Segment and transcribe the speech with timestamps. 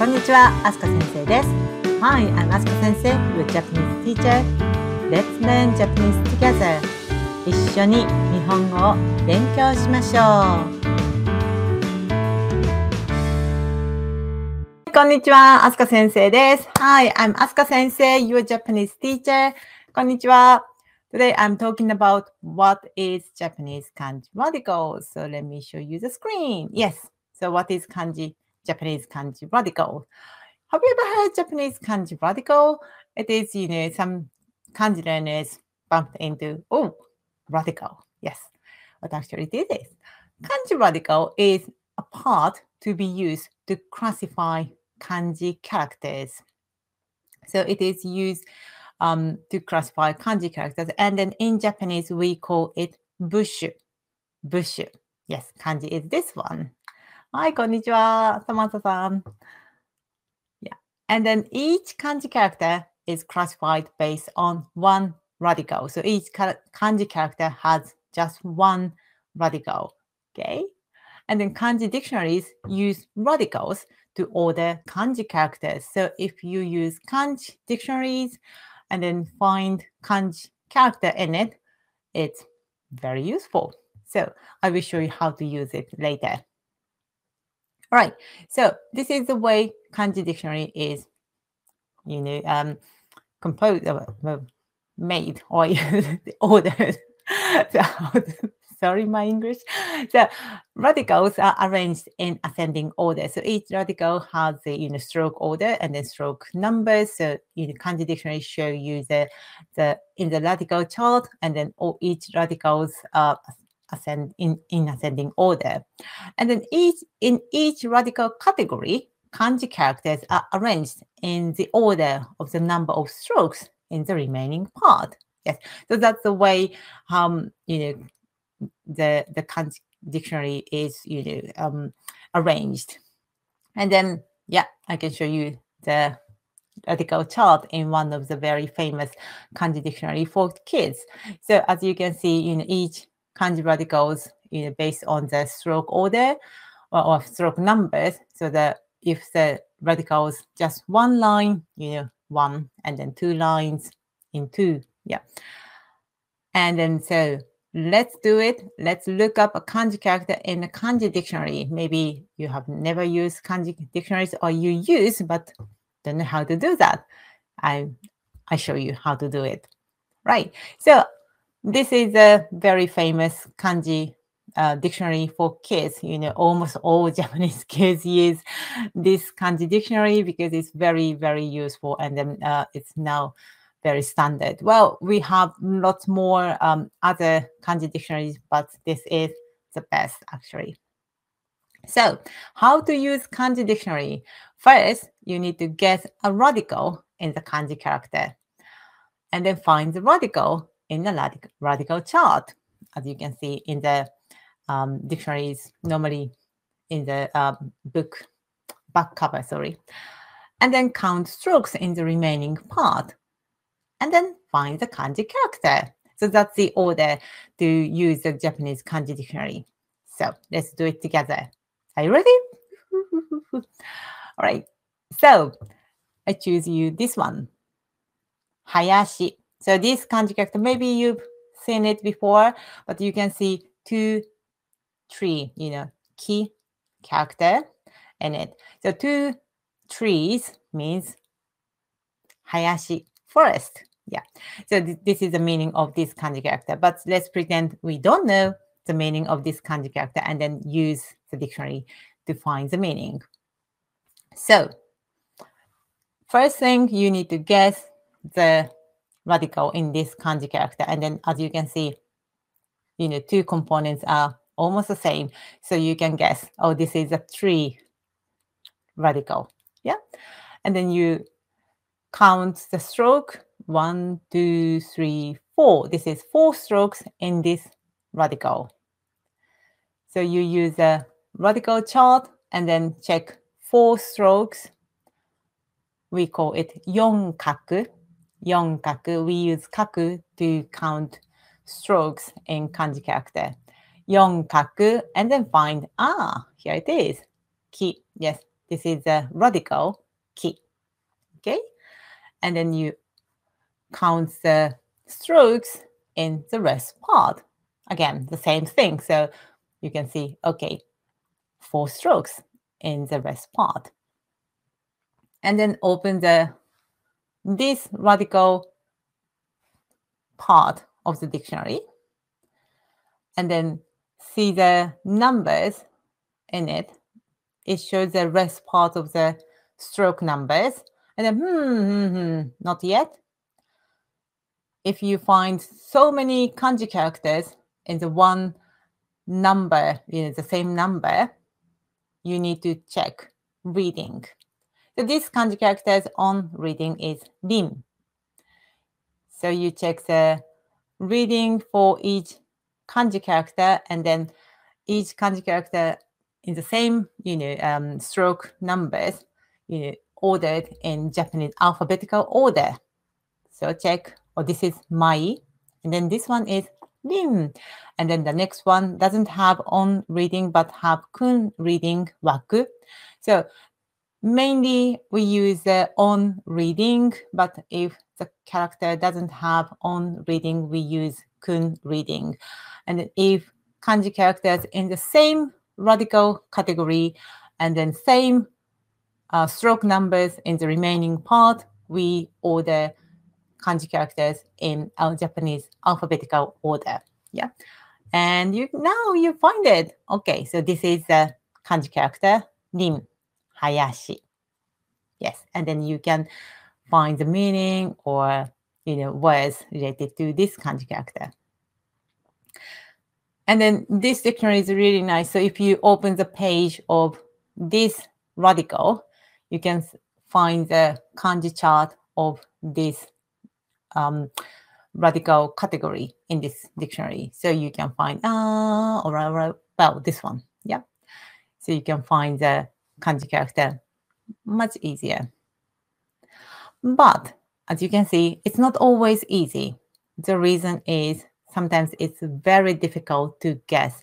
[0.00, 1.48] こんにちは、アスカ先生です。
[2.00, 4.42] Hi, I'm Asuka 先生 with Japanese teacher.
[5.10, 6.80] Let's learn Japanese together.
[7.46, 8.06] 一緒に日
[8.48, 8.94] 本語を
[9.26, 10.64] 勉強しましょ
[14.88, 14.90] う。
[14.90, 16.66] こんにちは、アスカ先生です。
[16.78, 19.52] Hi, I'm Asuka 先生 your Japanese teacher.
[19.94, 20.64] こんにちは。
[21.12, 25.02] Today I'm talking about what is Japanese kanji radical.
[25.02, 26.70] So let me show you the screen.
[26.72, 26.94] Yes.
[27.38, 28.34] So what is kanji
[28.66, 30.06] Japanese kanji radical.
[30.68, 32.78] Have you ever heard Japanese kanji radical?
[33.16, 34.30] It is, you know, some
[34.72, 36.94] kanji learners bumped into, oh,
[37.48, 38.04] radical.
[38.20, 38.38] Yes,
[39.00, 39.88] what actually it is.
[40.42, 41.68] Kanji radical is
[41.98, 44.64] a part to be used to classify
[45.00, 46.32] kanji characters.
[47.46, 48.44] So it is used
[49.00, 50.88] um, to classify kanji characters.
[50.98, 53.72] And then in Japanese, we call it bushu.
[54.46, 54.88] Bushu.
[55.26, 56.70] Yes, kanji is this one.
[57.32, 59.22] Hi, konnichiwa, Samantha san.
[60.60, 60.74] Yeah.
[61.08, 65.88] And then each kanji character is classified based on one radical.
[65.88, 68.94] So each kanji character has just one
[69.36, 69.94] radical.
[70.34, 70.64] Okay.
[71.28, 75.84] And then kanji dictionaries use radicals to order kanji characters.
[75.84, 78.40] So if you use kanji dictionaries
[78.90, 81.60] and then find kanji character in it,
[82.12, 82.44] it's
[82.90, 83.72] very useful.
[84.04, 84.32] So
[84.64, 86.44] I will show you how to use it later.
[87.92, 88.14] All right.
[88.48, 91.06] So this is the way kanji dictionary is,
[92.06, 92.78] you know, um,
[93.40, 94.06] composed, uh,
[94.96, 95.66] made or
[96.40, 96.96] ordered.
[97.72, 97.80] so,
[98.80, 99.58] sorry, my English.
[100.10, 100.28] So
[100.76, 103.28] radicals are arranged in ascending order.
[103.28, 107.12] So each radical has the you know stroke order and then stroke numbers.
[107.12, 109.28] So you know, kanji dictionary show you the
[109.76, 113.38] the in the radical chart, and then all each radicals are
[113.92, 115.82] ascend in, in ascending order.
[116.38, 122.52] And then each in each radical category, kanji characters are arranged in the order of
[122.52, 125.16] the number of strokes in the remaining part.
[125.44, 126.76] Yes, so that's the way
[127.10, 128.04] um you know
[128.86, 131.92] the the kanji dictionary is you know um
[132.34, 132.98] arranged.
[133.76, 136.18] And then yeah, I can show you the
[136.86, 139.10] radical chart in one of the very famous
[139.54, 140.98] kanji dictionary for kids.
[141.40, 143.06] So as you can see, in each
[143.40, 146.34] kanji radicals you know, based on the stroke order
[146.92, 148.14] or, or stroke numbers.
[148.34, 153.90] So that if the radicals just one line, you know, one, and then two lines
[154.32, 154.82] in two.
[155.04, 155.20] Yeah.
[156.54, 157.38] And then so
[157.74, 158.68] let's do it.
[158.78, 161.66] Let's look up a kanji character in a kanji dictionary.
[161.70, 165.52] Maybe you have never used kanji dictionaries or you use, but
[166.04, 167.04] don't know how to do that.
[167.62, 167.88] I
[168.48, 169.68] I show you how to do it.
[170.24, 170.52] Right.
[170.78, 171.04] So
[171.62, 174.14] this is a very famous kanji
[174.56, 176.02] uh, dictionary for kids.
[176.02, 178.38] You know, almost all Japanese kids use
[178.94, 183.34] this kanji dictionary because it's very, very useful, and then uh, it's now
[183.82, 184.60] very standard.
[184.60, 189.30] Well, we have lots more um, other kanji dictionaries, but this is
[189.74, 190.76] the best actually.
[191.86, 192.18] So,
[192.54, 194.24] how to use kanji dictionary?
[194.58, 198.36] First, you need to get a radical in the kanji character,
[199.32, 202.52] and then find the radical in the radical chart,
[202.96, 204.08] as you can see in the
[204.68, 206.32] um, dictionaries, normally
[206.90, 207.54] in the uh,
[207.86, 208.26] book
[208.92, 209.78] back cover, sorry.
[210.60, 213.14] And then count strokes in the remaining part.
[214.00, 215.94] And then find the kanji character.
[216.16, 217.18] So that's the order
[217.58, 219.64] to use the Japanese kanji dictionary.
[220.18, 221.50] So let's do it together.
[221.96, 222.30] Are you ready?
[223.54, 223.62] All
[224.42, 224.66] right.
[225.18, 225.52] So
[226.26, 227.48] I choose you this one.
[228.64, 229.39] Hayashi.
[229.60, 231.22] So this kanji character, maybe you've
[231.62, 232.54] seen it before,
[232.86, 234.22] but you can see two,
[235.12, 236.52] three, you know, key
[237.02, 237.62] character
[238.20, 238.54] in it.
[238.82, 239.34] So two
[239.90, 241.16] trees means
[242.44, 243.84] Hayashi forest.
[244.06, 244.22] Yeah.
[244.68, 246.76] So th this is the meaning of this kanji character.
[246.76, 248.54] But let's pretend we don't know
[248.86, 251.86] the meaning of this kanji character and then use the dictionary
[252.26, 253.22] to find the meaning.
[254.34, 254.70] So
[256.26, 257.86] first thing you need to guess
[258.34, 258.70] the
[259.30, 260.84] radical in this kanji character.
[260.86, 261.94] And then as you can see,
[262.98, 265.30] you know, two components are almost the same.
[265.62, 267.78] So you can guess, oh, this is a three
[268.96, 269.50] radical.
[269.84, 270.00] Yeah.
[270.64, 271.24] And then you
[272.12, 275.88] count the stroke one, two, three, four.
[275.88, 277.66] This is four strokes in this
[278.12, 278.70] radical.
[280.08, 281.06] So you use a
[281.38, 284.68] radical chart and then check four strokes.
[286.10, 287.86] We call it yonkaku
[288.44, 289.24] 4 kaku.
[289.24, 291.20] We use kaku to count
[291.64, 293.54] strokes in kanji character.
[294.06, 297.18] 4 kaku and then find, ah, here it is.
[297.72, 298.38] Ki, yes,
[298.70, 300.00] This is a radical
[300.36, 300.56] ki.
[301.38, 301.58] Okay.
[302.40, 302.92] And then you
[303.92, 304.76] count the
[305.06, 305.80] strokes
[306.14, 307.42] in the rest part.
[307.90, 309.00] Again, the same thing.
[309.00, 309.28] So
[309.80, 310.80] you can see, okay,
[311.58, 312.40] four strokes
[312.80, 313.90] in the rest part.
[315.42, 316.54] And then open the
[317.44, 318.66] this radical
[320.38, 321.80] part of the dictionary
[323.36, 323.80] and then
[324.34, 325.84] see the numbers
[326.52, 326.90] in it.
[327.66, 329.38] It shows the rest part of the
[329.76, 330.74] stroke numbers.
[331.16, 333.14] And then, hmm, hmm, hmm, not yet.
[334.84, 337.54] If you find so many kanji characters
[337.86, 338.54] in the one
[339.26, 341.30] number, you know, the same number,
[342.24, 343.30] you need to check
[343.64, 344.24] reading.
[344.98, 347.82] So this kanji characters on reading is rin.
[349.38, 350.42] So you check the
[350.98, 352.34] reading for each
[352.88, 354.30] kanji character and then
[354.86, 355.96] each kanji character
[356.44, 359.24] in the same, you know, um, stroke numbers,
[359.68, 362.72] you know, ordered in Japanese alphabetical order.
[363.50, 365.36] So check, oh, this is mai,
[365.84, 366.66] and then this one is
[367.04, 367.52] rin.
[367.98, 372.66] And then the next one doesn't have on reading, but have kun reading waku.
[373.20, 373.44] So
[374.22, 380.78] mainly we use the on reading, but if the character doesn't have on reading, we
[380.78, 382.36] use kun reading.
[382.86, 383.50] And if
[383.82, 387.14] kanji characters in the same radical category
[387.58, 388.46] and then same
[389.30, 392.92] uh, stroke numbers in the remaining part, we order
[393.62, 397.00] kanji characters in our Japanese alphabetical order.
[397.32, 397.48] Yeah.
[398.12, 399.98] And you now you find it.
[400.10, 401.34] Okay, so this is the
[401.64, 403.06] kanji character Rin
[403.60, 404.22] Hayashi.
[405.18, 406.26] Yes, and then you can
[406.90, 408.50] find the meaning or
[408.84, 411.30] you know words related to this kanji character.
[413.46, 415.30] And then this dictionary is really nice.
[415.30, 417.20] So if you open the page of
[417.56, 418.00] this
[418.36, 419.04] radical,
[419.50, 419.84] you can
[420.28, 423.06] find the kanji chart of this
[423.96, 424.30] um,
[424.94, 427.32] radical category in this dictionary.
[427.34, 430.42] So you can find, ah, or, or this one.
[430.64, 430.82] Yeah.
[431.58, 432.68] So you can find the
[433.00, 433.80] kanji character
[434.44, 435.30] much easier.
[436.82, 437.32] But
[437.68, 439.76] as you can see, it's not always easy.
[440.18, 444.02] The reason is sometimes it's very difficult to guess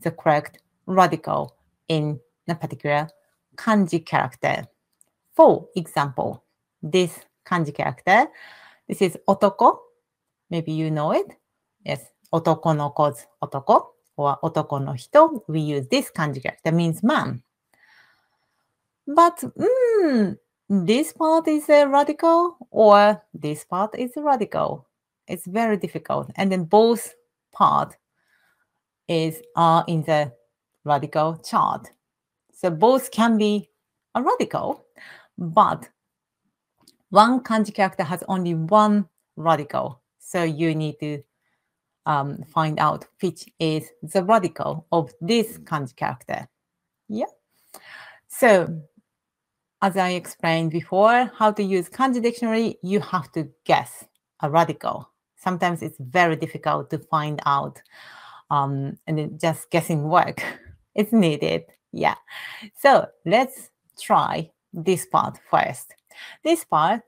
[0.00, 1.56] the correct radical
[1.88, 3.08] in a particular
[3.56, 4.64] kanji character.
[5.34, 6.44] For example,
[6.82, 8.26] this kanji character,
[8.88, 9.78] this is otoko.
[10.50, 11.26] Maybe you know it.
[11.84, 13.86] Yes, otoko no koz otoko
[14.16, 15.44] or otoko no hito.
[15.48, 17.42] We use this kanji character means man.
[19.06, 24.86] But mm, this part is a radical or this part is a radical.
[25.28, 26.30] It's very difficult.
[26.36, 27.14] And then both
[27.52, 27.96] part
[29.08, 30.32] is are in the
[30.84, 31.90] radical chart.
[32.52, 33.70] So both can be
[34.14, 34.86] a radical,
[35.36, 35.88] but
[37.10, 40.00] one kanji character has only one radical.
[40.18, 41.22] So you need to
[42.06, 46.48] um, find out which is the radical of this kanji character.
[47.08, 47.26] Yeah.
[48.28, 48.82] So
[49.84, 54.02] as I explained before, how to use kanji dictionary, you have to guess
[54.40, 55.10] a radical.
[55.36, 57.82] Sometimes it's very difficult to find out,
[58.50, 60.42] um, and just guessing work
[60.94, 61.64] is needed.
[61.92, 62.14] Yeah.
[62.78, 63.68] So let's
[64.00, 65.94] try this part first.
[66.42, 67.02] This part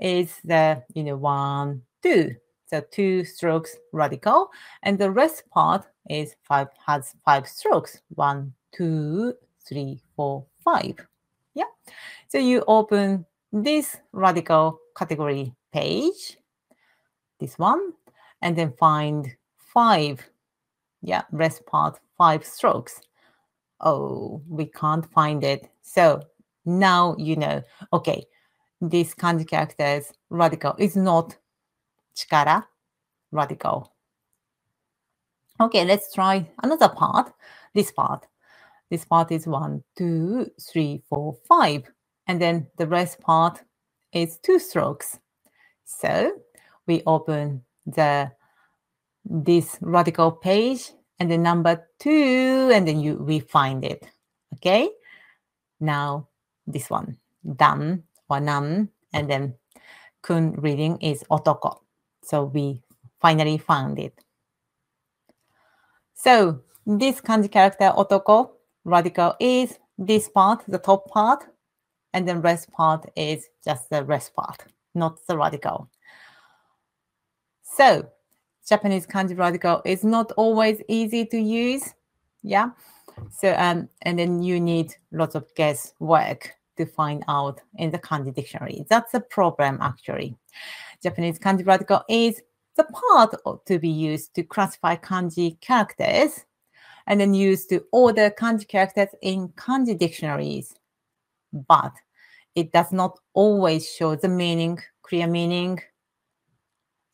[0.00, 4.48] is the you know one two, so two strokes radical,
[4.84, 8.00] and the rest part is five has five strokes.
[8.14, 9.34] One, two,
[9.68, 10.96] three, four, five.
[11.54, 11.64] Yeah.
[12.28, 16.38] So you open this radical category page,
[17.40, 17.92] this one,
[18.40, 20.28] and then find five,
[21.02, 23.00] yeah, rest part, five strokes.
[23.80, 25.68] Oh, we can't find it.
[25.82, 26.22] So
[26.64, 28.24] now you know, okay,
[28.80, 31.36] this kanji characters radical is not
[32.16, 32.64] chikara
[33.30, 33.92] radical.
[35.60, 37.32] Okay, let's try another part,
[37.74, 38.26] this part.
[38.92, 41.90] This part is one, two, three, four, five.
[42.26, 43.62] And then the rest part
[44.12, 45.18] is two strokes.
[45.86, 46.32] So
[46.86, 48.32] we open the
[49.24, 54.04] this radical page and the number two, and then you we find it.
[54.56, 54.90] Okay.
[55.80, 56.28] Now
[56.66, 57.16] this one,
[57.56, 59.54] dan or nan, and then
[60.20, 61.80] kun reading is otoko.
[62.24, 62.82] So we
[63.22, 64.12] finally found it.
[66.12, 68.50] So this kanji character otoko
[68.84, 71.44] radical is this part, the top part,
[72.14, 75.88] and then rest part is just the rest part, not the radical.
[77.62, 78.06] So
[78.68, 81.94] Japanese kanji radical is not always easy to use.
[82.42, 82.70] Yeah.
[83.30, 88.34] So um, and then you need lots of guesswork to find out in the kanji
[88.34, 88.84] dictionary.
[88.88, 90.36] That's a problem actually.
[91.02, 92.42] Japanese kanji radical is
[92.76, 93.34] the part
[93.66, 96.44] to be used to classify kanji characters
[97.06, 100.74] and then used to order kanji characters in kanji dictionaries.
[101.52, 101.92] But
[102.54, 105.80] it does not always show the meaning, clear meaning,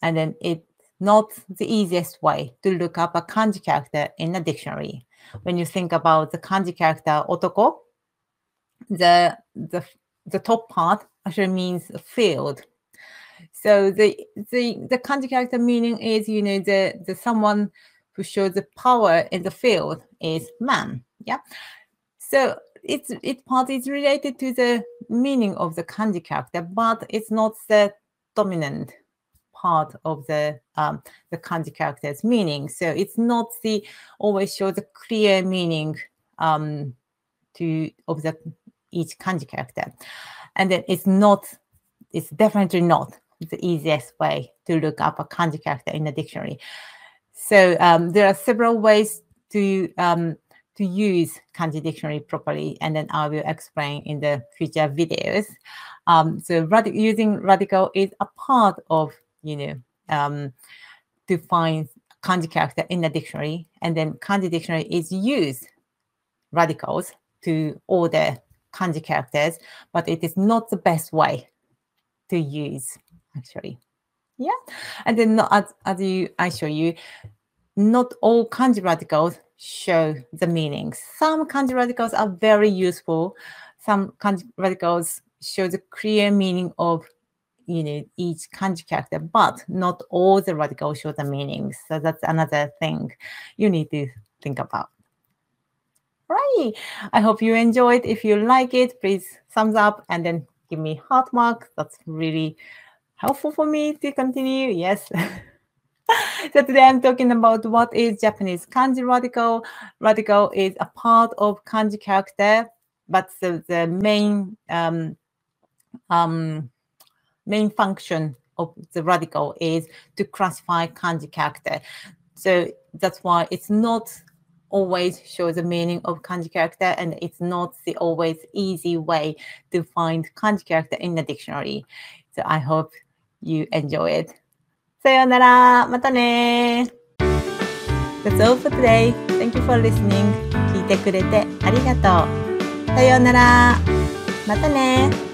[0.02, 0.64] and then it's
[1.00, 5.07] not the easiest way to look up a kanji character in a dictionary.
[5.42, 7.78] When you think about the kanji character otoko,
[8.88, 9.85] the the
[10.26, 12.62] the top part actually means field.
[13.52, 14.18] So the
[14.50, 17.71] the the kanji character meaning is you know the the someone
[18.19, 21.05] who shows the power in the field is man.
[21.25, 21.39] Yeah.
[22.19, 27.31] So it's it part is related to the meaning of the kanji character, but it's
[27.31, 27.95] not the
[28.35, 28.93] dominant
[29.55, 32.69] part of the um, the kanji character's meaning.
[32.69, 33.87] So it's not the
[34.19, 35.97] always show the clear meaning
[36.39, 36.95] um,
[37.55, 38.37] to of the
[38.91, 39.93] each kanji character,
[40.57, 41.47] and then it's not.
[42.11, 46.59] It's definitely not the easiest way to look up a kanji character in a dictionary.
[47.49, 50.37] So um, there are several ways to um,
[50.76, 55.47] to use kanji dictionary properly, and then I will explain in the future videos.
[56.07, 59.75] Um, so radi using radical is a part of you know
[60.11, 60.52] um,
[61.28, 61.88] to find
[62.23, 65.67] kanji character in the dictionary, and then kanji dictionary is used
[66.52, 67.12] radicals
[67.45, 68.37] to order
[68.75, 69.59] kanji characters,
[69.95, 71.49] but it is not the best way
[72.28, 72.99] to use
[73.38, 73.78] actually.
[74.37, 74.52] Yeah,
[75.07, 76.95] and then as, as you I show you,
[77.78, 80.92] not all kanji radicals show the meaning.
[81.16, 83.37] Some kanji radicals are very useful.
[83.78, 87.06] Some kanji radicals show the clear meaning of
[87.66, 91.73] you know each kanji character, but not all the radicals show the meaning.
[91.87, 93.12] So that's another thing
[93.56, 94.08] you need to
[94.42, 94.88] think about.
[96.28, 96.73] Right.
[97.12, 98.04] I hope you enjoyed.
[98.04, 101.70] If you like it, please thumbs up and then give me heart mark.
[101.76, 102.56] That's really
[103.14, 104.70] helpful for me to continue.
[104.70, 105.12] Yes.
[106.53, 109.65] so today I'm talking about what is Japanese kanji radical.
[110.00, 112.67] Radical is a part of kanji character,
[113.09, 115.17] but the, the main um,
[116.11, 116.71] um,
[117.47, 119.87] main function of the radical is
[120.17, 121.81] to classify kanji character.
[122.35, 124.11] So that's why it's not
[124.71, 129.37] always show the meaning of kanji character and it's not the always easy way
[129.73, 131.85] to find kanji character in the dictionary.
[132.35, 132.93] So I hope
[133.41, 134.33] you enjoy it.
[135.09, 135.88] さようなら。
[135.88, 136.93] またね。
[138.25, 139.15] That's all for today.
[139.38, 140.35] Thank you for listening.
[140.75, 142.88] 聞いてくれてありがとう。
[142.88, 143.79] さようなら。
[144.47, 145.27] またね。